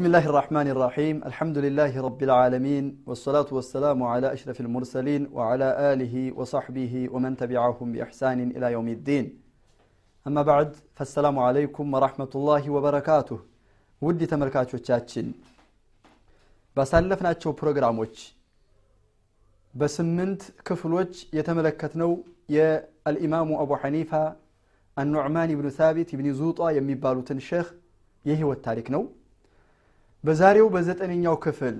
بسم 0.00 0.06
الله 0.06 0.26
الرحمن 0.32 0.68
الرحيم 0.74 1.16
الحمد 1.30 1.58
لله 1.58 1.92
رب 2.06 2.22
العالمين 2.22 2.84
والصلاة 3.06 3.48
والسلام 3.56 4.02
على 4.02 4.32
أشرف 4.32 4.60
المرسلين 4.60 5.22
وعلى 5.32 5.92
آله 5.92 6.14
وصحبه 6.38 7.08
ومن 7.12 7.36
تبعهم 7.36 7.92
بإحسان 7.92 8.38
إلى 8.56 8.72
يوم 8.72 8.88
الدين 8.88 9.24
أما 10.26 10.42
بعد 10.42 10.76
فالسلام 10.96 11.38
عليكم 11.38 11.94
ورحمة 11.94 12.32
الله 12.34 12.70
وبركاته 12.70 13.38
ودي 14.00 14.26
تمركاتو 14.26 14.78
تشاتشن 14.78 15.26
بسالفنا 16.76 17.32
تشو 17.32 17.52
بروغراموش 17.52 18.16
بسمنت 19.74 20.42
كفلوش 20.66 21.16
يتملكتنو 21.38 22.10
يا 22.56 22.88
الإمام 23.10 23.48
أبو 23.64 23.76
حنيفة 23.76 24.36
النعمان 24.98 25.50
بن 25.60 25.68
ثابت 25.68 26.08
بن 26.18 26.26
زوطة 26.32 26.70
يمي 26.70 26.94
بالوتن 26.94 27.38
شيخ 27.38 27.66
يهي 28.26 28.44
والتاريك 28.44 28.90
نو 28.90 29.19
በዛሬው 30.24 30.66
በዘጠነኛው 30.74 31.36
ክፍል 31.44 31.76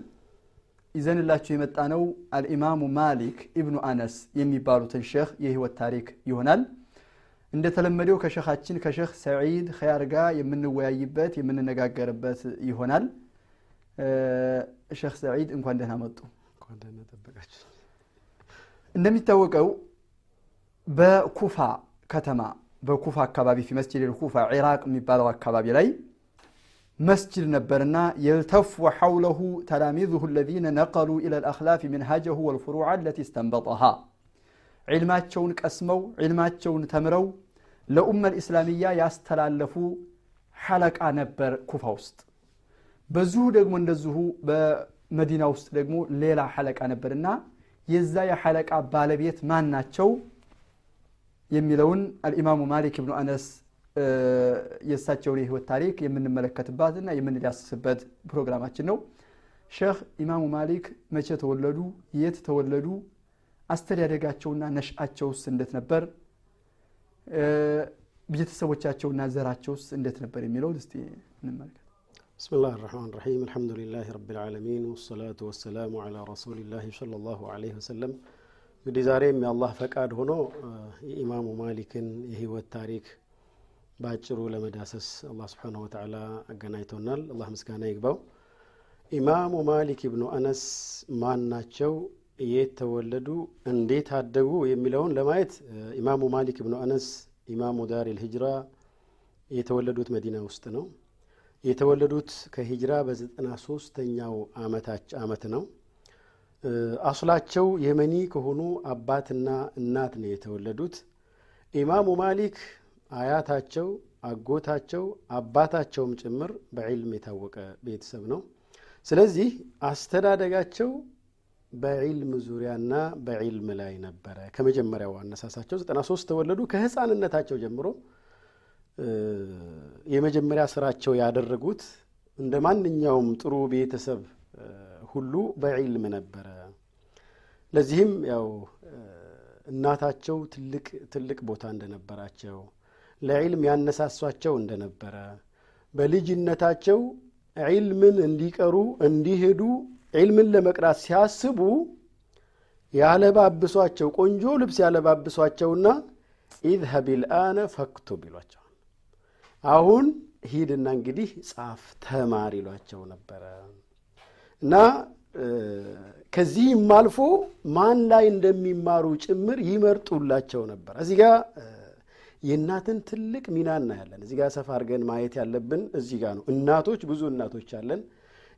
ይዘንላችሁ 0.94 1.52
የመጣ 1.54 1.78
ነው 1.92 2.02
አልኢማሙ 2.36 2.82
ማሊክ 2.96 3.38
ኢብኑ 3.60 3.76
አነስ 3.88 4.14
የሚባሉትን 4.38 5.02
ሼህ 5.10 5.28
የህይወት 5.44 5.74
ታሪክ 5.80 6.06
ይሆናል። 6.30 6.62
እንደተለመደው 7.52 8.16
ከሸኻችን 8.22 8.76
ከሼህ 8.82 9.10
ሰዒድ 9.22 9.68
ኸያር 9.78 10.02
ጋር 10.12 10.28
የምንወያይበት 10.38 11.32
የምንነጋገርበት 11.40 12.40
ይሆናል። 12.68 13.04
ሼክ 15.00 15.14
ሰዒድ 15.22 15.48
እንኳን 15.56 15.78
ደህና 15.80 15.94
መጡ። 16.02 16.18
እንደሚታወቀው 18.94 19.68
በኩፋ 20.86 21.56
ከተማ 22.10 22.40
በኩፋ 22.88 23.16
አካባቢ 23.26 23.58
ፊ 23.66 23.74
መስጅድ 23.78 24.02
ልኩፋ 24.10 24.34
ዒራቅ 24.54 24.80
የሚባለው 24.88 25.26
አካባቢ 25.32 25.66
ላይ 25.76 25.86
መስጅድ 27.00 27.44
ነበርና 27.54 27.96
የልተፉ 28.24 28.70
ሐውለሁ 28.96 29.38
ተላሚዙሁ 29.68 30.22
ለዚነ 30.36 30.66
ነቀሉ 30.78 31.10
ኢለ 31.24 31.34
ልአክላፍ 31.44 31.82
ምንሃጀሁ 31.92 32.36
ወልፍሩዓ 32.46 32.86
አለቲ 32.92 33.18
እስተንበጠሃ። 33.24 33.82
ዒልማቸውን 34.88 35.52
ቀስመው 35.60 36.00
ዒልማቸውን 36.20 36.82
ተምረው 36.92 37.24
ለኡመ 37.88 38.22
ልእስላምያ 38.32 38.92
ያስተላለፉ 39.00 39.74
ሐለቃ 40.56 40.98
ነበር 41.20 41.52
ኩፋ 41.70 41.84
ውስጥ። 41.96 42.18
በዚሁ 43.10 43.44
ደግሞ 43.56 43.72
እንደዚሁ 43.80 44.16
በመዲና 44.48 45.44
ውስጥ 45.52 45.68
ደግሞ 45.78 45.94
ሌላ 46.22 46.40
ሐለቃ 46.54 46.80
ነበርና 46.92 47.26
የዛ 47.88 48.14
የሐለቃ 48.28 48.70
ባለቤት 48.92 49.38
ማን 49.50 49.66
ናቸው? 49.74 50.08
የሚለውን 51.50 52.00
አልኢማሙ 52.26 52.60
ማሊክ 52.72 52.96
ብኑ 53.02 53.12
አነስ 53.20 53.44
የእሳቸውን 54.89 55.39
የህይወት 55.41 55.65
ታሪክ 55.71 55.95
የምንመለከትባትና 56.05 57.09
የምንዳስስበት 57.17 57.99
ፕሮግራማችን 58.31 58.87
ነው 58.91 58.97
ሼህ 59.71 59.99
ኢማሙ 60.23 60.43
ማሊክ 60.55 60.85
መቼ 61.15 61.27
ተወለዱ 61.43 61.79
የት 62.21 62.37
ተወለዱ 62.47 62.87
አስተዳደጋቸውና 63.69 64.63
ነሽአቸውስ 64.77 65.41
እንዴት 65.51 65.71
ነበር 65.77 66.03
ቤተሰቦቻቸውና 68.29 69.21
ዘራቸውስ 69.35 69.85
እንዴት 69.97 70.17
ነበር 70.25 70.43
የሚለውን 70.47 70.77
እስቲ 70.83 70.93
እንመለከት 71.43 71.81
بسم 72.39 72.53
الله 72.57 72.73
الرحمن 72.79 73.07
الرحيم 73.11 73.39
الحمد 73.47 73.71
لله 73.79 74.05
رب 74.17 74.29
العالمين 74.35 74.81
والصلاة 74.91 75.39
والسلام 75.41 75.91
على 76.05 76.19
رسول 76.33 76.57
الله 76.63 76.85
صلى 76.99 77.15
الله 77.19 77.39
عليه 77.53 77.73
وسلم 77.79 78.11
እንግዲህ 78.85 79.03
ዛሬም 79.09 79.37
የአላህ 79.43 79.71
ፈቃድ 79.81 80.11
ሆኖ 80.19 80.31
የኢማሙ 81.09 81.45
ማሊክን 81.61 82.07
የህይወት 82.31 82.67
ታሪክ 82.77 83.05
በአጭሩ 84.00 84.38
ለመዳሰስ 84.52 85.08
አላህ 85.30 85.46
سبحانه 85.52 85.74
وتعالى 85.80 86.14
አገናኝቶናል። 86.52 87.22
አላህ 87.32 87.48
ምስጋና 87.54 87.82
ይግባው። 87.90 88.16
ኢማሙ 89.12 89.54
ማሊክ 89.68 90.00
ብኑ 90.12 90.22
አነስ 90.36 90.62
ማን 91.22 91.40
ናቸው? 91.52 91.92
የት 92.46 92.70
ተወለዱ? 92.78 93.28
እንዴት 93.72 94.08
አደጉ? 94.18 94.50
የሚለውን 94.70 95.12
ለማየት 95.18 95.52
ኢማሙ 96.00 96.22
ማሊክ 96.34 96.58
ብኑ 96.66 96.74
አነስ 96.84 97.06
ኢማሙ 97.54 97.78
دار 97.90 98.08
الهجرة 98.16 98.44
የተወለዱት 99.50 100.08
መዲና 100.14 100.36
ውስጥ 100.46 100.64
ነው። 100.76 100.84
የተወለዱት 101.64 102.30
ከሂጅራ 102.54 102.92
በዘጠና 103.06 103.48
ሶስተኛው 103.64 104.34
አመት 105.22 105.42
ነው። 105.54 105.62
አስላቸው 107.10 107.66
የመኒ 107.84 108.14
ከሆኑ 108.32 108.60
አባትና 108.92 109.48
እናት 109.80 110.14
ነው 110.22 110.28
የተወለዱት። 110.32 110.96
ኢማሙ 111.74 112.08
ማሊክ 112.20 112.56
አያታቸው 113.10 113.88
አጎታቸው 114.22 115.04
አባታቸውም 115.30 116.12
ጭምር 116.20 116.50
በዒልም 116.76 117.12
የታወቀ 117.16 117.56
ቤተሰብ 117.86 118.24
ነው። 118.32 118.40
ስለዚህ 119.06 119.48
አስተዳደጋቸው 119.82 120.90
በዒልም 121.72 122.32
ዙሪያና 122.46 122.92
በዒልም 123.26 123.68
ላይ 123.80 123.92
ነበረ። 124.06 124.38
ከመጀመሪያው 124.56 125.12
አነሳሳቸው 125.20 125.76
93 125.82 126.28
ተወለዱ። 126.30 126.60
ከህፃንነታቸው 126.72 127.58
ጀምሮ 127.62 127.86
የመጀመሪያ 130.14 130.64
ስራቸው 130.72 131.12
ያደረጉት 131.20 131.82
እንደ 132.38 132.54
ማንኛውም 132.66 133.28
ጥሩ 133.42 133.54
ቤተሰብ 133.72 134.20
ሁሉ 135.12 135.32
በዒልም 135.62 136.04
ነበረ። 136.16 136.46
ለዚህም 137.72 138.12
ያው 138.30 138.46
እናታቸው 139.66 140.38
ትልቅ 140.54 140.86
ትልቅ 141.12 141.38
ቦታ 141.48 141.64
እንደነበራቸው 141.74 142.58
ለዒልም 143.22 143.62
ያነሳሷቸው 143.68 144.54
እንደነበረ 144.60 145.14
በልጅነታቸው 145.94 147.00
ዒልምን 147.56 148.16
እንዲቀሩ 148.26 148.74
እንዲሄዱ 149.06 149.60
ዒልምን 150.14 150.48
ለመቅራት 150.54 150.98
ሲያስቡ 151.04 151.58
ያለባብሷቸው 152.94 154.08
ቆንጆ 154.18 154.44
ልብስ 154.60 154.78
ያለባብሷቸውና 154.84 155.86
ኢዝሀብ 156.64 157.06
ልአነ 157.22 157.58
ፈክቱብ 157.74 158.20
ይሏቸዋል። 158.28 158.56
አሁን 159.64 160.06
ሂድና 160.52 160.86
እንግዲህ 160.96 161.30
ጻፍ 161.50 161.82
ተማር 162.04 162.52
ይሏቸው 162.58 163.00
ነበረ። 163.12 163.42
እና 164.62 164.74
ከዚህም 166.32 166.88
አልፎ 166.96 167.18
ማን 167.76 167.98
ላይ 168.10 168.24
እንደሚማሩ 168.32 169.06
ጭምር 169.24 169.58
ይመርጡላቸው 169.68 170.62
ነበር። 170.72 170.94
እዚህ 171.02 171.16
ጋ 171.20 171.24
የእናትን 172.42 172.98
ትልቅ 173.08 173.44
ሚና 173.54 173.70
እናያለን። 173.80 174.20
እዚህ 174.24 174.36
ጋር 174.40 174.50
ሰፋ 174.54 174.68
አድርገን 174.76 175.02
ማየት 175.08 175.34
ያለብን 175.40 175.82
እዚህ 175.98 176.18
ጋር 176.22 176.32
ነው። 176.38 176.44
እናቶች 176.52 177.00
ብዙ 177.10 177.22
እናቶች 177.32 177.70
አለን። 177.78 178.00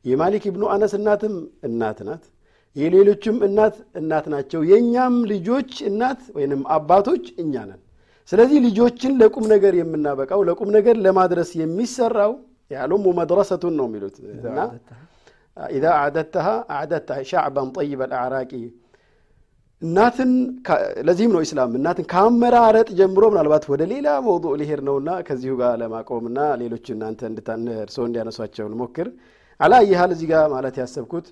የማሊክ 0.05 0.43
ኢብኑ 0.49 0.63
አነስ 0.73 0.93
እናትም 0.99 1.35
እናት 1.67 1.99
ናት። 2.07 2.23
የሌሎችም 2.75 3.35
እናት 3.47 3.75
እናት 3.99 4.25
ናቸው። 4.33 4.61
የእኛም 4.69 5.15
ልጆች 5.31 5.71
እናት 5.89 6.21
ወይንም 6.37 6.61
አባቶች 6.75 7.25
እኛ 7.43 7.53
ነን። 7.69 7.81
ስለዚህ 8.31 8.57
ልጆችን 8.65 9.13
ለቁም 9.21 9.45
ነገር 9.53 9.73
የምናበቃው 9.79 10.41
ለቁም 10.49 10.69
ነገር 10.77 10.95
ለማድረስ 11.05 11.49
የሚሰራው 11.61 12.33
ያሉሙ 12.71 13.05
መድረሰቱን 13.19 13.73
ነው 13.79 13.85
የሚሉት። 13.89 14.15
እና 14.43 14.59
ኢዛ 15.71 15.85
አዕደተሃ 15.97 16.47
አዕደተ 16.75 17.09
ሻዕባን 17.31 17.69
ጠይበ 17.75 18.01
አዕራቂ 18.21 18.51
እናትን 19.83 20.31
ለዚህም 21.07 21.31
ነው 21.35 21.41
ኢስላም 21.45 21.71
እናትን 21.79 22.05
ከአመራረጥ 22.11 22.87
ጀምሮ 22.99 23.23
ምናልባት 23.31 23.63
ወደ 23.71 23.83
ሌላ 23.91 24.09
መውضዕ 24.27 24.51
ሊሄድ 24.61 24.81
ነውና 24.87 25.09
ከዚሁ 25.27 25.53
ጋር 25.61 25.73
ለማቆምና 25.81 26.39
ሌሎች 26.61 26.85
እናንተ 26.93 27.21
እርስዎ 27.79 28.03
እንዲያነሷቸው 28.07 28.67
ሞክር 28.81 29.07
አላ 29.59 29.73
ይሃል 29.89 30.11
እዚህ 30.15 30.27
ጋር 30.31 30.45
ማለት 30.53 30.77
ያሰብኩት 30.81 31.25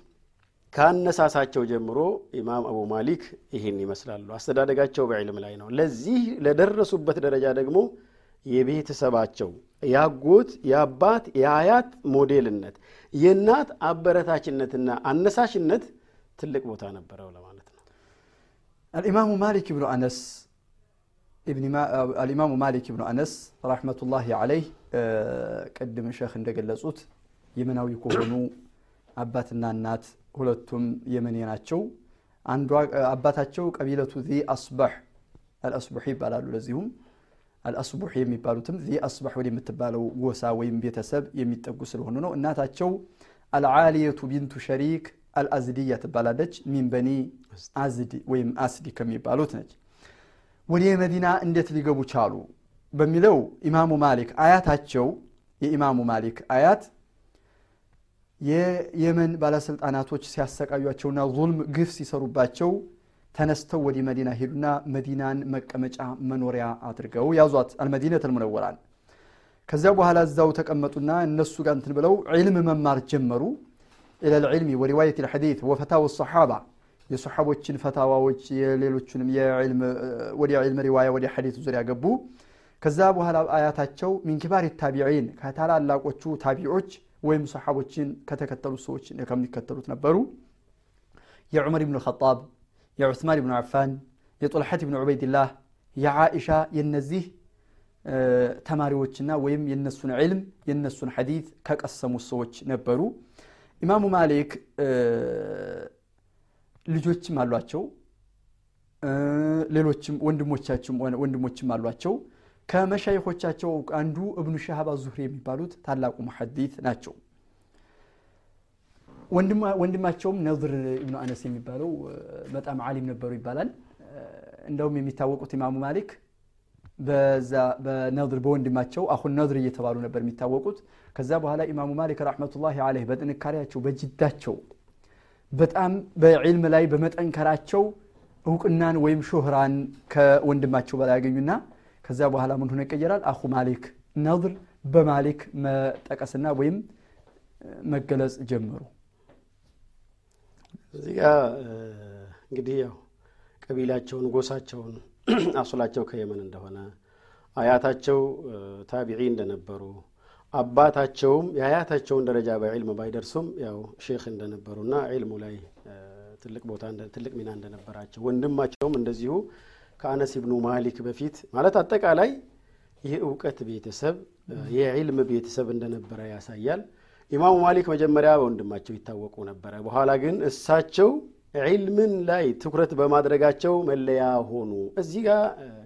ከአነሳሳቸው 0.72 1.62
ጀምሮ 1.70 1.98
ኢማም 2.38 2.66
አቡ 2.68 2.78
ማሊክ 2.92 3.22
ይህን 3.56 3.78
ይመስላሉ። 3.82 4.28
አስተዳደጋቸው 4.36 5.04
በዕልም 5.10 5.38
ላይ 5.44 5.54
ነው። 5.60 5.68
ለዚህ 5.78 6.20
ለደረሱበት 6.46 7.18
ደረጃ 7.24 7.46
ደግሞ 7.58 7.78
የቤተሰባቸው 8.46 9.50
የአጎት 9.84 10.50
የአባት 10.70 11.24
የአያት 11.40 11.90
ሞዴልነት 12.14 12.76
የእናት 13.14 13.68
አበረታችነትና 13.88 14.88
አነሳሽነት 15.10 15.84
ትልቅ 16.38 16.62
ቦታ 16.70 16.84
ነበረው 16.96 17.28
ለማለት 17.36 17.66
ነው 17.68 17.71
الإمام 18.93 19.29
مالك 19.39 19.67
بن 19.77 19.83
أنس 19.95 20.17
ابن 21.47 21.63
ما 21.73 21.81
الإمام 22.23 22.51
مالك 22.59 22.85
بن 22.95 23.01
أنس 23.11 23.31
رحمة 23.65 23.99
الله 24.03 24.25
عليه 24.41 24.65
قدم 25.77 26.05
الشيخ 26.11 26.31
እንደገለጹት 26.39 26.97
የመናዊ 27.55 27.89
ከሆኑ 28.03 28.31
አባትና 29.23 29.63
እናት 29.75 30.03
ሁለቱም 30.37 30.83
የመኔ 31.13 31.37
ናቸው 31.51 31.79
አንዷ 32.45 32.71
አባታቸው 33.13 33.65
ቀቢለቱ 33.77 34.13
ዚ 34.27 34.39
አስባሕ 34.55 34.93
አልአስቡሕ 35.67 36.05
ይባላሉ 36.13 36.45
ለዚሁም 36.55 36.87
አልአስቡሕ 37.65 38.11
የሚባሉትም 38.21 38.75
ዚ 38.87 38.99
አስባሕ 39.07 39.33
ወደምትባለው 39.41 40.03
ጎሳ 40.23 40.51
ወይም 40.59 40.75
ቤተሰብ 40.83 41.23
የሚጠጉ 41.39 41.79
ስለሆኑ 41.91 42.15
ነው 42.25 42.31
እናታቸው 42.37 42.91
አልዓሊየቱ 43.53 44.19
ቢንቱ 44.31 44.53
ሸሪክ 44.67 45.05
አልአዝድያ 45.36 45.98
ትባላለች። 46.02 46.54
ሚን 46.72 46.86
በኒ 46.92 47.08
አዝድ 47.82 48.12
ወይም 48.32 48.50
አስዲ 48.64 48.86
ከሚባሉት 48.98 49.52
ነች። 49.58 49.70
ወደ 50.68 50.84
መዲና 51.02 51.26
እንዴት 51.46 51.68
ሊገቡ 51.76 52.00
ቻሉ 52.12 52.34
በሚለው 52.92 53.36
ኢማሙ 53.68 53.92
ማሊክ 54.02 54.30
አያታቸው 54.44 55.06
የኢማሙ 55.60 55.98
ማሊክ 56.10 56.38
አያት 56.56 56.82
የየመን 58.40 59.32
ባለስልጣናቶች 59.42 60.22
ሲያሰቃዩቸውና 60.30 61.20
ዙልም 61.34 61.58
ግፍ 61.74 61.90
ሲሰሩባቸው 61.96 62.70
ተነስተው 63.34 63.80
ወደ 63.86 63.98
መዲና 64.08 64.30
ሄዱና 64.40 64.64
መዲናን 64.94 65.38
መቀመጫ 65.52 65.98
መኖሪያ 66.30 66.64
አድርገው 66.88 67.28
ያዟት 67.38 67.70
አልመዲነት 67.82 68.24
አልሙነወራን 68.26 68.76
ከዚያ 69.68 69.90
በኋላ 69.98 70.18
እዛው 70.26 70.50
ተቀመጡና 70.58 71.10
እነሱ 71.28 71.54
ጋር 71.66 71.74
እንትን 71.78 71.92
ብለው 71.98 72.14
ዒልም 72.32 72.56
መማር 72.68 72.98
ጀመሩ 73.12 73.42
ኢለ 74.21 74.33
ልዕልሚ 74.43 74.69
ወሪዋየት 74.81 75.17
ልሐዲት 75.25 75.59
ወፈታው 75.69 76.03
ሰሓባ 76.17 76.51
የሰሓቦችን 77.09 77.75
ፈታዋዎች 77.83 78.41
የሌሎችንም 78.59 79.27
ወደ 80.41 80.51
ዒልም 80.61 80.79
ሪዋያ 80.87 81.09
ወደ 81.15 81.25
ሐዲት 81.33 81.55
ዙሪያ 81.65 81.81
ገቡ 81.89 82.05
ከዛ 82.81 82.99
በኋላ 83.17 83.37
አያታቸው 83.57 84.11
ሚንኪባር 84.27 84.65
ታቢዒን 84.81 85.27
ከታላላቆቹ 85.39 86.21
ታቢዖች 86.43 86.89
ወይም 87.27 87.43
ሰሓቦችን 87.53 88.09
ከተከተሉ 88.29 88.73
ሰዎች 88.85 89.05
ከሚከተሉት 89.29 89.85
ነበሩ 89.93 90.15
የዑመር 91.53 91.83
ብን 91.87 91.95
ልኸጣብ 91.97 92.39
የዑስማን 92.99 93.39
ብን 93.45 93.53
ዓፋን 93.59 93.91
የጦልሐት 94.41 94.81
ብን 94.87 94.95
ዑበይድላህ 95.01 95.47
የዓኢሻ 95.97 96.49
የነዚህ 96.77 97.23
ተማሪዎችና 98.67 99.31
ወይም 99.45 99.63
የነሱን 99.71 100.11
ዕልም 100.17 100.39
የነሱን 100.69 101.09
ሐዲት 101.15 101.47
ከቀሰሙ 101.67 102.13
ሰዎች 102.29 102.53
ነበሩ 102.71 102.99
ኢማሙ 103.82 104.04
ማሊክ 104.14 104.50
ልጆችም 106.86 107.36
አሏቸው 107.42 107.82
ሌሎችም 109.74 110.16
ወንድሞችም 111.18 111.70
አሏቸው። 111.76 112.14
ከመሻይኮቻቸው 112.68 113.70
አንዱ 113.98 114.16
እብኑ 114.40 114.56
ሻሃብ 114.64 114.88
ዙህሪ 115.02 115.20
የሚባሉት 115.24 115.72
ታላቁ 115.86 116.16
ሙሐዲት 116.26 116.74
ናቸው። 116.86 117.14
ወንድማቸውም 119.80 120.38
ነዝር 120.46 120.72
ኢብኑ 120.96 121.14
አነስ 121.22 121.42
የሚባለው 121.46 121.90
በጣም 122.54 122.78
ዓሊም 122.86 123.06
ነበሩ 123.12 123.30
ይባላል። 123.38 123.70
እንደውም 124.70 124.96
የሚታወቁት 125.00 125.52
ኢማሙ 125.56 125.76
ማሊክ 125.84 126.10
በዛ 126.98 127.52
በነዝር 127.84 128.38
በወንድማቸው 128.44 129.04
አሁን 129.14 129.32
ነዝር 129.38 129.56
እየተባሉ 129.60 129.96
ነበር 130.04 130.20
የሚታወቁት። 130.22 130.78
ከዛ 131.16 131.30
በኋላ 131.42 131.62
ኢማሙ 131.70 131.90
ማሊክ 131.98 132.20
ረሕመቱላሂ 132.28 132.76
አለይህ 132.86 133.06
በጥንካሬያቸው 133.10 133.80
በጅዳቸው 133.86 134.54
በጣም 135.52 135.92
በዕልም 136.22 136.64
ላይ 136.74 136.84
በመጠንከራቸው 136.92 137.82
እውቅናን 138.46 138.96
ወይም 139.04 139.20
ሹህራን 139.28 139.74
ከወንድማቸው 140.12 140.96
በላይ 141.00 141.16
ያገኙና 141.18 141.50
ከዛ 142.04 142.20
በኋላ 142.32 142.52
ምን 142.60 142.70
ሆነ 142.72 142.80
ይቀየራል? 142.86 143.22
አሁ 143.30 143.40
ማሊክ 143.52 143.82
ነዝር 144.18 144.52
በማሊክ 144.92 145.40
መጠቀስና 145.64 146.46
ወይም 146.60 146.76
መገለጽ 147.92 148.34
ጀመሩ። 148.50 148.80
እዚህ 150.94 151.14
እንግዲህ 152.46 152.76
ያው 152.82 152.94
ቀቢላቸውን 153.62 154.26
ጎሳቸውን 154.34 154.94
አሱላቸው 155.60 156.02
ከየመን 156.10 156.40
እንደሆነ 156.44 156.78
አያታቸው 157.56 158.18
ታቢዒ 158.90 159.20
እንደነበሩ 159.30 159.82
አባታቸውም 160.54 161.46
የአያታቸውን 161.58 162.24
ደረጃ 162.28 162.48
በዕልም 162.62 162.90
ባይደርሱም 162.98 163.46
ያው 163.64 163.76
ሼክ 164.04 164.24
እንደነበሩና 164.32 164.94
ዕልሙ 165.12 165.32
ላይ 165.42 165.54
ትልቅ 166.42 166.62
ቦታ 166.70 166.84
ትልቅ 167.14 167.32
ሚና 167.38 167.50
እንደነበራቸው 167.56 168.20
ወንድማቸውም 168.28 168.94
እንደዚሁ 169.00 169.34
ከአነስ 170.00 170.32
ብኑ 170.44 170.52
ማሊክ 170.66 170.98
በፊት 171.06 171.36
ማለት 171.54 171.74
አጠቃላይ 171.80 172.30
የእውቀት 173.04 173.58
ቤተሰብ 173.68 174.16
የዕልም 174.76 175.18
ቤተሰብ 175.30 175.68
እንደነበረ 175.74 176.20
ያሳያል። 176.32 176.80
ኢማሙ 177.32 177.54
ማሊክ 177.64 177.86
መጀመሪያ 177.92 178.30
በወንድማቸው 178.40 178.94
ይታወቁ 178.96 179.36
ነበረ። 179.50 179.74
በኋላ 179.86 180.10
ግን 180.24 180.36
እሳቸው 180.48 181.10
ዒልምን 181.54 182.12
ላይ 182.28 182.44
ትኩረት 182.62 182.92
በማድረጋቸው 182.98 183.74
መለያ 183.88 184.22
ሆኑ። 184.50 184.70
እዚህ 185.02 185.22
ጋር 185.26 185.42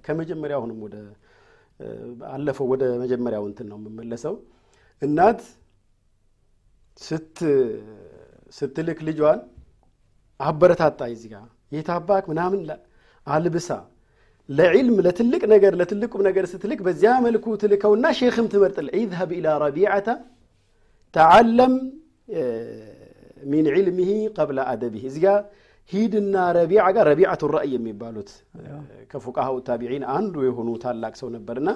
ከመጀመሪያ 0.07 0.57
አሁንም 0.61 0.79
ወደ 0.87 0.97
አለፈው 2.31 2.67
ወደ 2.73 2.85
መጀመሪያው 3.03 3.45
እንትን 3.49 3.67
ነው 3.73 3.79
የምመለሰው። 3.81 4.35
እናት 5.03 5.41
ስትልክ 8.53 8.99
ልጇን 9.09 9.41
አበረታታ 10.41 11.01
እዚህ 11.13 11.29
ጋር። 11.35 11.45
የታባክ 11.73 12.25
ምናምን 12.33 12.61
አልብሳ 13.27 13.69
ለዕልም 14.49 14.97
ለትልቅ 15.07 15.43
ነገር 15.53 15.73
ለትልቁም 15.81 16.21
ነገር 16.27 16.45
ስትልክ 16.51 16.81
በዚያ 16.87 17.13
መልኩ 17.25 17.55
ትልከውና 17.63 18.07
ሼክም 18.19 18.47
ትመርጥል 18.53 18.89
ኢዝሀብ 18.99 19.31
ኢላ 19.39 19.55
ረቢዓተ 19.65 20.09
ተዓለም 21.15 21.75
ሚን 23.47 23.67
ዕልሚሂ 23.75 24.11
ቀብለ 24.37 24.59
አደቢህ 24.73 25.05
እዚ 25.11 25.17
ጋ 25.25 25.31
ሂድና 25.91 26.37
ረቢዓ 26.57 26.85
ጋር 26.95 27.05
ረቢዓቱ 27.11 27.43
ራእይ 27.55 27.73
የሚባሉት 27.75 28.31
ከፉቃሃው 29.11 29.57
ታቢዒን 29.69 30.05
አንዱ 30.17 30.35
የሆኑ 30.47 30.71
ታላቅ 30.85 31.13
ሰው 31.21 31.29
ነበርና 31.35 31.71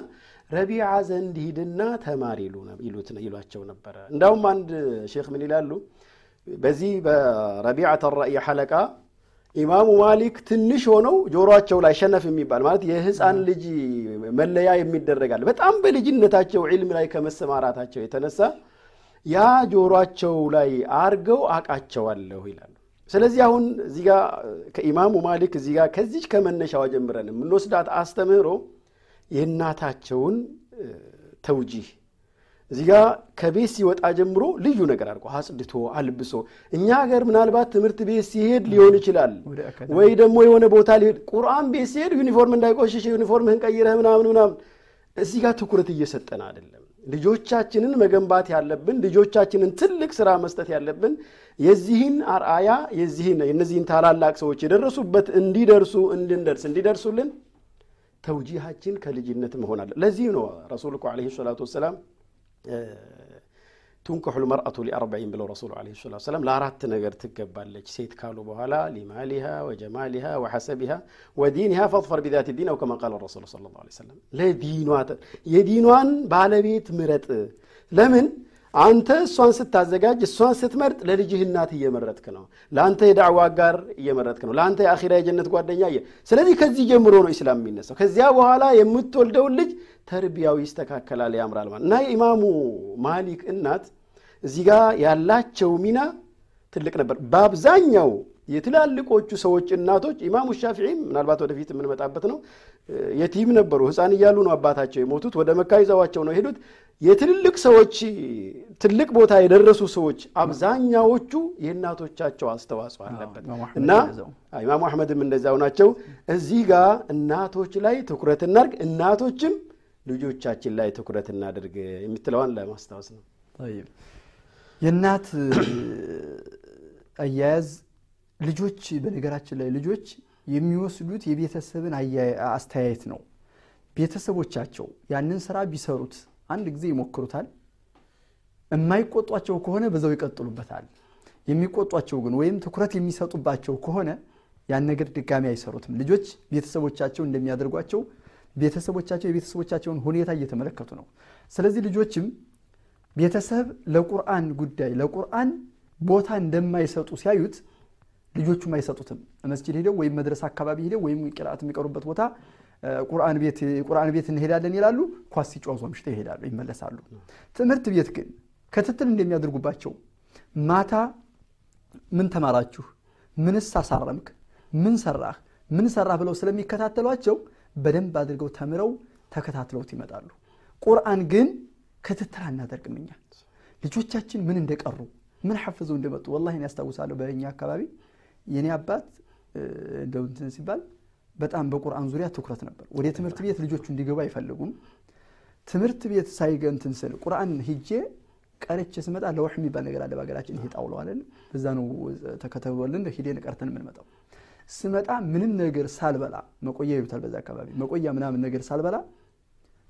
ረቢዓ 0.49 0.87
ዘንድ 1.09 1.35
ሂድና 1.45 1.81
ተማሪ 2.05 2.39
ይሏቸው 3.25 3.61
ነበረ 3.69 3.95
እንዳውም 4.13 4.43
አንድ 4.51 4.69
ሼክ 5.13 5.27
ምን 5.33 5.43
ይላሉ? 5.45 5.69
በዚህ 6.47 6.91
በረቢዓተ 7.05 8.03
ራእይ 8.17 8.35
ሐለቃ 8.45 8.73
ኢማሙ 9.55 9.87
ማሊክ 10.01 10.35
ትንሽ 10.49 10.83
ሆነው 10.91 11.15
ጆሮቸው 11.33 11.79
ላይ 11.85 11.93
ሸነፍ 11.99 12.23
የሚባል 12.29 12.61
ማለት 12.67 12.83
የህፃን 12.89 13.37
ልጅ 13.47 13.63
መለያ 14.39 14.69
የሚደረጋል። 14.81 15.41
በጣም 15.49 15.73
በልጅነታቸው 15.83 16.61
ዒልም 16.71 16.91
ላይ 16.97 17.07
ከመሰማራታቸው 17.13 18.01
የተነሳ 18.03 18.39
ያ 19.25 19.39
ጆሮቸው 19.71 20.35
ላይ 20.55 20.69
አርገው 20.99 21.41
አቃቸዋለሁ 21.55 22.41
ይላሉ። 22.51 22.67
ስለዚህ 23.11 23.41
አሁን 23.47 23.63
እዚህ 23.87 24.03
ጋ 24.07 24.11
ከኢማሙ 24.75 25.13
ማሊክ 25.25 25.53
እዚህ 25.59 25.73
ጋ 25.77 25.87
ከዚች 25.95 26.25
ከመነሻዋ 26.31 26.83
ጀምረን 26.93 27.29
የምንወስዳት 27.31 27.87
አስተምህሮ 28.01 28.49
የእናታቸውን 29.31 30.35
توجيه። 31.47 31.87
እዚህ 32.71 32.85
ጋ 32.89 32.93
ከቤት 33.39 33.71
ሲወጣ 33.73 34.01
ጀምሮ 34.17 34.43
ልዩ 34.65 34.79
ነገር 34.91 35.07
አድርጎ 35.11 35.25
አጽድቶ 35.37 35.71
አልብሶ 35.99 36.33
እኛ 36.73 36.87
ሀገር 37.01 37.21
ምናልባት 37.29 37.67
ትምህርት 37.73 37.99
ቤት 38.09 38.25
ሲሄድ 38.29 38.65
ሊሆን 38.73 38.93
ይችላል 38.99 39.33
ወይ 39.97 40.11
ደግሞ 40.21 40.37
የሆነ 40.45 40.65
ቦታ 40.75 40.91
ሊሄድ 41.01 41.17
ቁርአን 41.31 41.65
ቤት 41.73 41.89
ሲሄድ 41.93 42.13
ዩኒፎርም 42.19 42.53
እንዳይቆሽሽ 42.57 43.05
ዩኒፎርምህን 43.13 43.59
ቀይረህ 43.65 43.95
ምናምን 44.01 44.27
ምናምን 44.31 44.55
እዚህ 45.17 45.39
ጋር 45.45 45.53
ትኩረት 45.61 45.89
እየሰጠን 45.95 46.43
አይደለም 46.47 46.80
ልጆቻችንን 47.05 47.93
መገንባት 48.01 48.47
ያለብን 48.53 48.97
ልጆቻችንን 49.05 49.71
ትልቅ 49.79 50.11
ስራ 50.19 50.29
መስጠት 50.43 50.67
ያለብን 50.75 51.13
የዚህን 51.59 52.17
አርአያ 52.35 52.69
የዚህን 52.99 53.39
የነዚህን 53.49 53.85
ታላላቅ 53.91 54.33
ሰዎች 54.43 54.59
የደረሱበት 54.65 55.27
እንዲደርሱ 55.41 55.95
እንድንደርስ 56.17 56.63
እንዲደርሱልን 56.69 57.29
ተውጂሃችን 58.23 58.95
ከልጅነት 59.03 59.53
መሆን 59.61 59.79
አለ 59.83 59.91
ለዚህ 60.03 60.27
ነው 60.37 60.43
ረሱል 60.73 60.95
ለ 61.19 61.29
ሰላቱ 61.37 61.59
ወሰላም 61.67 61.95
ቱንከሑ 64.06 64.34
ልመርአቱ 64.42 64.76
ሊአርበዒን 64.86 65.30
ብለው 65.34 65.46
ረሱሉ 65.52 65.70
ለ 65.86 65.94
ሰላት 66.02 66.22
ሰላም 66.26 66.42
ለአራት 66.48 66.80
ነገር 66.92 67.12
ትገባለች 67.22 67.86
ሴት 67.94 68.12
ካሉ 68.20 68.36
በኋላ 68.48 68.74
ሊማሊሃ 68.96 69.46
ወጀማሊሃ 69.68 70.26
ወሐሰቢሃ 70.42 70.92
ወዲንሃ 71.36 71.80
ፈጥፈር 71.94 72.20
ቢዛት 72.26 72.48
ዲን 72.58 72.68
አው 72.72 72.76
ከማ 72.82 72.94
ቃል 73.02 73.14
ረሱሉ 73.24 73.42
ለ 73.56 73.70
ላ 73.78 73.96
ሰለም 73.98 74.18
ለዲኗ 74.40 74.90
የዲኗን 75.46 76.10
ባለቤት 76.34 76.88
ምረጥ 76.98 77.26
ለምን 77.92 78.28
አንተ 78.73 79.09
እሷን 79.25 79.51
ስታዘጋጅ 79.57 80.19
እሷን 80.27 80.53
ስትመርጥ 80.59 80.99
ለልጅህ 81.07 81.41
እናት 81.45 81.71
እየመረጥክ 81.77 82.25
ነው። 82.35 82.43
ለአንተ 82.71 83.09
የዳዕዋ 83.09 83.39
ጋር 83.57 83.77
እየመረጥክ 83.97 84.43
ነው። 84.47 84.53
ለአንተ 84.57 84.79
የአኺራ 84.85 85.13
የጀነት 85.19 85.47
ጓደኛ 85.53 85.81
ስለዚህ 86.29 86.53
ከዚህ 86.61 86.85
ጀምሮ 86.91 87.15
ነው 87.25 87.31
ኢስላም 87.35 87.59
የሚነሳው። 87.61 87.97
ከዚያ 88.01 88.27
በኋላ 88.37 88.63
የምትወልደውን 88.79 89.55
ልጅ 89.59 89.71
ተርቢያው 90.11 90.55
ይስተካከላል 90.63 91.35
ያምራል 91.39 91.67
ማለት 91.71 91.85
እና 91.87 91.95
የኢማሙ 92.05 92.41
ማሊክ 93.05 93.41
እናት 93.53 93.85
እዚህ 94.43 94.63
ጋር 94.69 94.83
ያላቸው 95.03 95.71
ሚና 95.83 95.99
ትልቅ 96.75 96.93
ነበር። 97.01 97.17
በአብዛኛው 97.31 98.11
የትላልቆቹ 98.53 99.29
ሰዎች 99.43 99.67
እናቶች 99.75 100.17
ኢማሙ 100.27 100.49
ሻፊዒም 100.61 100.99
ምናልባት 101.07 101.39
ወደፊት 101.43 101.69
የምንመጣበት 101.73 102.23
ነው 102.31 102.37
የቲም 103.19 103.49
ነበሩ። 103.57 103.81
ህፃን 103.89 104.13
እያሉ 104.15 104.37
ነው 104.45 104.53
አባታቸው 104.55 104.99
የሞቱት። 105.01 105.33
ወደ 105.39 105.49
መካ 105.59 105.79
ይዘዋቸው 105.83 106.21
ነው 106.27 106.33
የሄዱት። 106.33 106.57
የትልልቅ 107.01 107.55
ሰዎች 107.63 107.95
ትልቅ 108.81 109.07
ቦታ 109.15 109.33
የደረሱ 109.43 109.81
ሰዎች 109.93 110.19
አብዛኛዎቹ 110.41 111.31
የእናቶቻቸው 111.65 112.47
አስተዋጽኦ 112.53 113.01
አለበት። 113.07 113.43
እና 113.81 113.91
ኢማሙ 114.61 114.81
አሕመድም 114.89 115.21
እንደዛው 115.25 115.57
ናቸው። 115.63 115.89
እዚህ 116.29 116.61
ጋር 116.71 116.91
እናቶች 117.13 117.73
ላይ 117.85 117.97
ትኩረት 118.11 118.43
እናርግ 118.47 118.73
እናቶችም 118.85 119.55
ልጆቻችን 120.05 120.73
ላይ 120.79 120.89
ትኩረት 120.97 121.27
እናድርግ 121.33 121.75
የምትለዋን 122.05 122.53
ለማስታወስ 122.57 123.09
ነው። 123.15 123.21
የእናት 124.81 125.27
አያያዝ 127.19 127.67
ልጆች 128.39 128.83
በነገራችን 129.03 129.57
ላይ 129.61 129.69
ልጆች 129.75 130.05
የሚወስዱት 130.47 131.23
የቤተሰብን 131.29 131.93
አስተያየት 132.51 133.03
ነው 133.11 133.19
ቤተሰቦቻቸው 133.97 134.85
ያንን 135.11 135.39
ስራ 135.45 135.57
ቢሰሩት 135.71 136.13
አንድ 136.49 136.65
ጊዜ 136.75 136.85
ይሞክሩታል 136.91 137.47
የማይቆጧቸው 138.71 139.55
ከሆነ 139.65 139.85
በዛው 139.93 140.11
ይቀጥሉበታል። 140.13 140.85
የሚቆጧቸው 141.47 142.17
ግን 142.25 142.33
ወይም 142.39 142.55
ትኩረት 142.65 142.91
የሚሰጡባቸው 142.97 143.75
ከሆነ 143.85 144.09
ያን 144.69 144.85
ነገር 144.89 145.07
ድጋሚ 145.15 145.45
አይሰሩትም። 145.51 145.93
ልጆች 146.01 146.25
ቤተሰቦቻቸው 146.51 147.23
እንደሚያደርጓቸው 147.27 148.01
ቤተሰቦቻቸው 148.55 149.27
የቤተሰቦቻቸውን 149.29 149.99
ሁኔታ 150.05 150.29
እየተመለከቱ 150.37 150.89
ነው። 150.99 151.05
ስለዚህ 151.53 151.81
ልጆችም 151.87 152.25
ቤተሰብ 153.15 153.65
ለቁርአን 153.93 154.45
ጉዳይ 154.61 154.91
ለቁርአን 155.01 155.49
ቦታ 155.99 156.29
እንደማይሰጡ 156.43 157.09
ሲያዩት 157.21 157.55
ልጆቹም 158.35 158.73
አይሰጡትም። 158.75 159.19
መስጂድ 159.51 159.75
ሄደው 159.79 159.93
ወይም 159.99 160.13
መድረስ 160.19 160.41
አካባቢ 160.49 160.77
ሄደው 160.85 161.01
ወይም 161.05 161.21
ቅርአት 161.37 161.61
የሚቀሩበት 161.63 162.03
ቦታ 162.09 162.21
ቁርአን 163.09 163.37
ቤት 164.13 164.27
እንሄዳለን 164.31 164.73
ይላሉ። 164.77 164.99
ኳስ 165.33 165.47
ሲጫወቱ 165.53 165.81
አምሽተው 165.87 166.13
ይሄዳሉ፣ 166.13 166.41
ይመለሳሉ። 166.49 166.97
ትምህርት 167.55 167.85
ቤት 167.93 168.09
ግን 168.15 168.27
ክትትል 168.73 169.07
እንደሚያደርጉባቸው 169.11 169.91
ማታ 170.69 170.93
ምን 172.11 172.27
ተማራችሁ፣ 172.33 172.83
ምንስ 173.37 173.69
አሳረምክ፣ 173.79 174.27
ምን 174.73 174.95
ሰራህ፣ 175.03 175.37
ምን 175.69 175.85
ሰራህ 175.95 176.17
ብለው 176.21 176.33
ስለሚከታተሏቸው 176.39 177.35
በደንብ 177.75 178.15
አድርገው 178.21 178.49
ተምረው 178.57 178.89
ተከታትለውት 179.33 179.89
ይመጣሉ። 179.95 180.27
ቁርአን 180.83 181.21
ግን 181.31 181.47
ክትትል 182.03 182.43
አናደርግም። 182.47 182.95
እኛ 183.01 183.09
ልጆቻችን 183.83 184.39
ምን 184.47 184.57
እንደቀሩ 184.61 184.97
ምን 185.41 185.57
ሐፍዘው 185.61 185.95
እንደመጡ 185.99 186.25
ወላሂ 186.33 186.55
ያስታውሳለሁ። 186.65 187.15
በእኛ 187.19 187.43
አካባቢ 187.53 187.81
የኔ 188.47 188.67
አባት 188.75 189.05
እንደው 190.03 190.23
እንትን 190.27 190.49
ሲባል 190.55 190.81
በጣም 191.35 191.65
በቁርአን 191.71 192.07
ዙሪያ 192.13 192.27
ትኩረት 192.35 192.61
ነበር። 192.67 192.85
ወደ 192.97 193.07
ትምህርት 193.17 193.37
ቤት 193.45 193.57
ልጆቹ 193.63 193.85
እንዲገቡ 193.93 194.17
አይፈልጉም። 194.23 194.71
ትምህርት 195.67 196.01
ቤት 196.11 196.27
ሳይገንትን 196.37 196.93
ስል 196.99 197.13
ቁርአን 197.23 197.51
ሂጄ 197.67 197.89
ቀርቼ 198.61 198.95
ስመጣ 199.05 199.25
ለውሕ 199.37 199.53
የሚባል 199.59 199.83
ነገር 199.87 200.01
አለ 200.05 200.11
በሀገራችን። 200.17 200.55
ይሄ 200.57 200.65
ጣውለው 200.73 200.97
አለን 201.01 201.19
በዛ 201.51 201.65
ነው 201.77 201.85
ተከተብሎልን 202.43 203.05
ሂደን 203.15 203.37
ቀርተን 203.45 203.69
የምንመጣው። 203.71 204.05
ስመጣ 204.69 205.09
ምንም 205.31 205.51
ነገር 205.61 205.85
ሳልበላ 205.95 206.35
መቆያ 206.67 206.91
ይሉታል 206.97 207.21
በዛ 207.23 207.35
አካባቢ 207.41 207.69
መቆያ 207.81 208.11
ምናምን 208.17 208.41
ነገር 208.45 208.61
ሳልበላ 208.67 208.97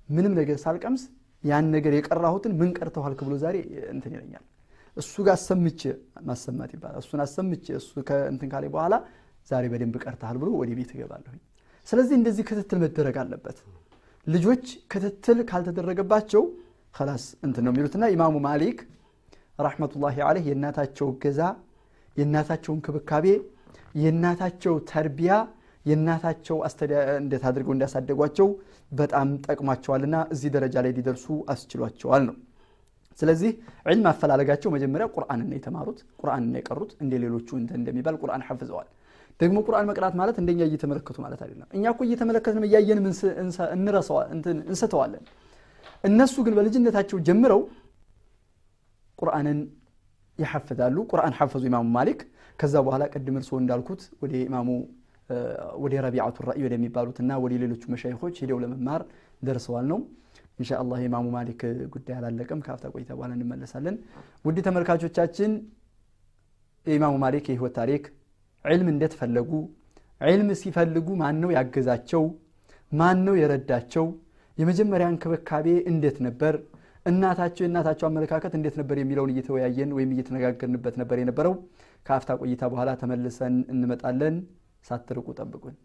ምንም 0.10 0.34
ነገር 0.40 0.58
ሳልቀምስ 0.64 1.04
ያን 1.44 1.68
ነገር 1.76 1.94
የቀራሁትን 1.98 2.54
ምን 2.60 2.72
ቀርተዋል 2.78 3.14
ብሎ 3.22 3.36
ዛሬ 3.44 3.58
እንትን 3.94 4.12
ይለኛል። 4.16 4.44
እሱ 5.02 5.16
ጋር 5.26 5.36
አሰምቼ 5.38 5.82
ማሰማት 6.28 6.72
ይባላል። 6.76 7.02
እሱን 7.04 7.22
አሰምቼ 7.26 7.66
እሱ 7.80 7.92
እንትን 8.32 8.48
ካለ 8.52 8.66
በኋላ 8.74 8.94
ዛሬ 9.48 9.64
በደንብ 9.72 9.96
ቀርተሃል 10.04 10.38
ብሎ 10.42 10.50
ወደ 10.62 10.72
ቤት 10.80 10.92
እገባለሁኝ። 10.96 11.40
ስለዚህ 11.88 12.16
እንደዚህ 12.20 12.44
ክትትል 12.50 12.80
መደረግ 12.84 13.16
አለበት። 13.22 13.58
ልጆች 14.28 14.64
ክትትል 14.92 15.40
ካልተደረገባቸው 15.50 16.44
ከላስ 16.96 17.26
እንትን 17.46 17.64
ነው 17.66 17.72
የሚሉትና 17.74 18.04
ኢማሙ 18.14 18.36
ማሊክ 18.46 18.80
ረሕመቱላሂ 19.60 20.18
አለይህ 20.28 20.46
የእናታቸው 20.50 21.08
እገዛ፣ 21.14 21.40
የእናታቸው 22.16 22.72
እንክብካቤ፣ 22.76 23.26
የእናታቸው 23.96 24.76
ተርቢያ፣ 24.92 25.34
የእናታቸው 25.86 26.58
እንዴት 27.20 27.44
አድርገው 27.50 27.74
እንዳሳደጓቸው 27.76 28.48
በጣም 28.92 29.28
ጠቅሟቸዋልና 29.46 30.16
እዚህ 30.34 30.50
ደረጃ 30.56 30.76
ላይ 30.86 30.92
ሊደርሱ 30.98 31.26
አስችሏቸዋል 31.54 32.24
ነው። 32.30 32.36
ስለዚህ 33.18 33.52
ዕልም 33.86 34.06
አፈላለጋቸው 34.12 34.70
መጀመሪያ 34.76 35.06
ቁርአንን 35.16 35.50
የተማሩት፣ 35.56 36.00
ቁርአንን 36.22 36.54
የቀሩት። 36.60 36.92
እንደ 37.04 37.14
ሌሎቹ 37.24 37.50
እንትን 37.60 37.78
እንደሚባል 37.82 38.16
ቁርአን 38.22 38.44
ሐፍዘዋል። 38.48 38.88
ደግሞ 39.40 39.58
ቁርአን 39.68 39.86
መቅራት 39.90 40.16
ማለት 40.20 40.36
እንደኛ 40.42 40.62
እየተመለከቱ 40.70 41.18
ማለት 41.26 41.40
አይደለም። 41.44 41.68
እኛ 41.78 41.84
እኮ 41.94 42.02
እየተመለከትን 42.08 42.66
እያየንም 42.68 43.06
እንስተዋለን። 44.68 45.24
እነሱ 46.04 46.36
ግን 46.46 46.54
በልጅነታቸው 46.58 47.18
ጀምረው 47.28 47.62
ቁርአንን 49.20 49.60
ያሐፍዛሉ። 50.40 50.98
ቁርአን 51.12 51.34
ሐፈዙ 51.40 51.64
ኢማሙ 51.70 51.86
ማሊክ። 51.96 52.22
ከዛ 52.60 52.76
በኋላ 52.86 53.04
ቅድም 53.14 53.36
እርስዎ 53.40 53.56
እንዳልኩት 53.62 54.02
ወደ 54.24 54.34
ኢማሙ 54.46 54.70
ወደ 55.84 55.94
ረቢዓቱ 56.06 56.38
ራእይ 56.48 56.64
ወደሚባሉትና 56.66 57.32
ወደ 57.44 57.54
ሌሎቹ 57.62 57.84
መሻይኾች 57.94 58.36
ሄደው 58.42 58.58
ለመማር 58.64 59.02
ደርሰዋል 59.42 59.86
ነው። 59.92 60.00
ኢንሻአላህ 60.60 60.98
የኢማሙ 61.02 61.28
ማሊክ 61.36 61.62
ጉዳይ 61.94 62.16
አላለቀም። 62.18 62.60
ከአፍታ 62.66 62.86
ቆይታ 62.94 63.12
በኋላ 63.18 63.32
እንመለሳለን። 63.38 63.96
ውድ 64.46 64.58
ተመልካቾቻችን 64.68 65.52
የኢማሙ 66.86 67.16
ማሊክ 67.24 67.46
የህይወት 67.50 67.74
ታሪክ 67.80 68.04
ዕልም 68.66 68.90
እንዴት 68.94 69.14
ፈለጉ፣ 69.20 69.52
ዕልም 70.22 70.50
ሲፈልጉ 70.62 71.08
ማን 71.22 71.38
ነው 71.44 71.52
ያገዛቸው፣ 71.56 72.24
ማን 72.92 73.20
ነው 73.28 73.36
የረዳቸው፣ 73.40 74.06
የመጀመሪያ 74.58 75.06
እንክብካቤ 75.12 75.68
እንዴት 75.92 76.18
ነበር፣ 76.26 76.56
እናታቸው 77.06 77.64
የእናታቸው 77.66 78.06
አመለካከት 78.08 78.54
እንዴት 78.58 78.76
ነበር 78.80 78.98
የሚለውን 79.00 79.32
እየተወያየን 79.34 79.94
ወይም 79.98 80.12
እየተነጋገርንበት 80.16 80.96
ነበር 81.02 81.18
የነበረው። 81.22 81.54
ከአፍታ 82.06 82.32
ቆይታ 82.42 82.64
በኋላ 82.74 82.92
ተመልሰን 83.02 83.56
እንመጣለን። 83.74 84.36
ሳትርቁ 84.86 85.28
ጠብቁን። 85.40 85.76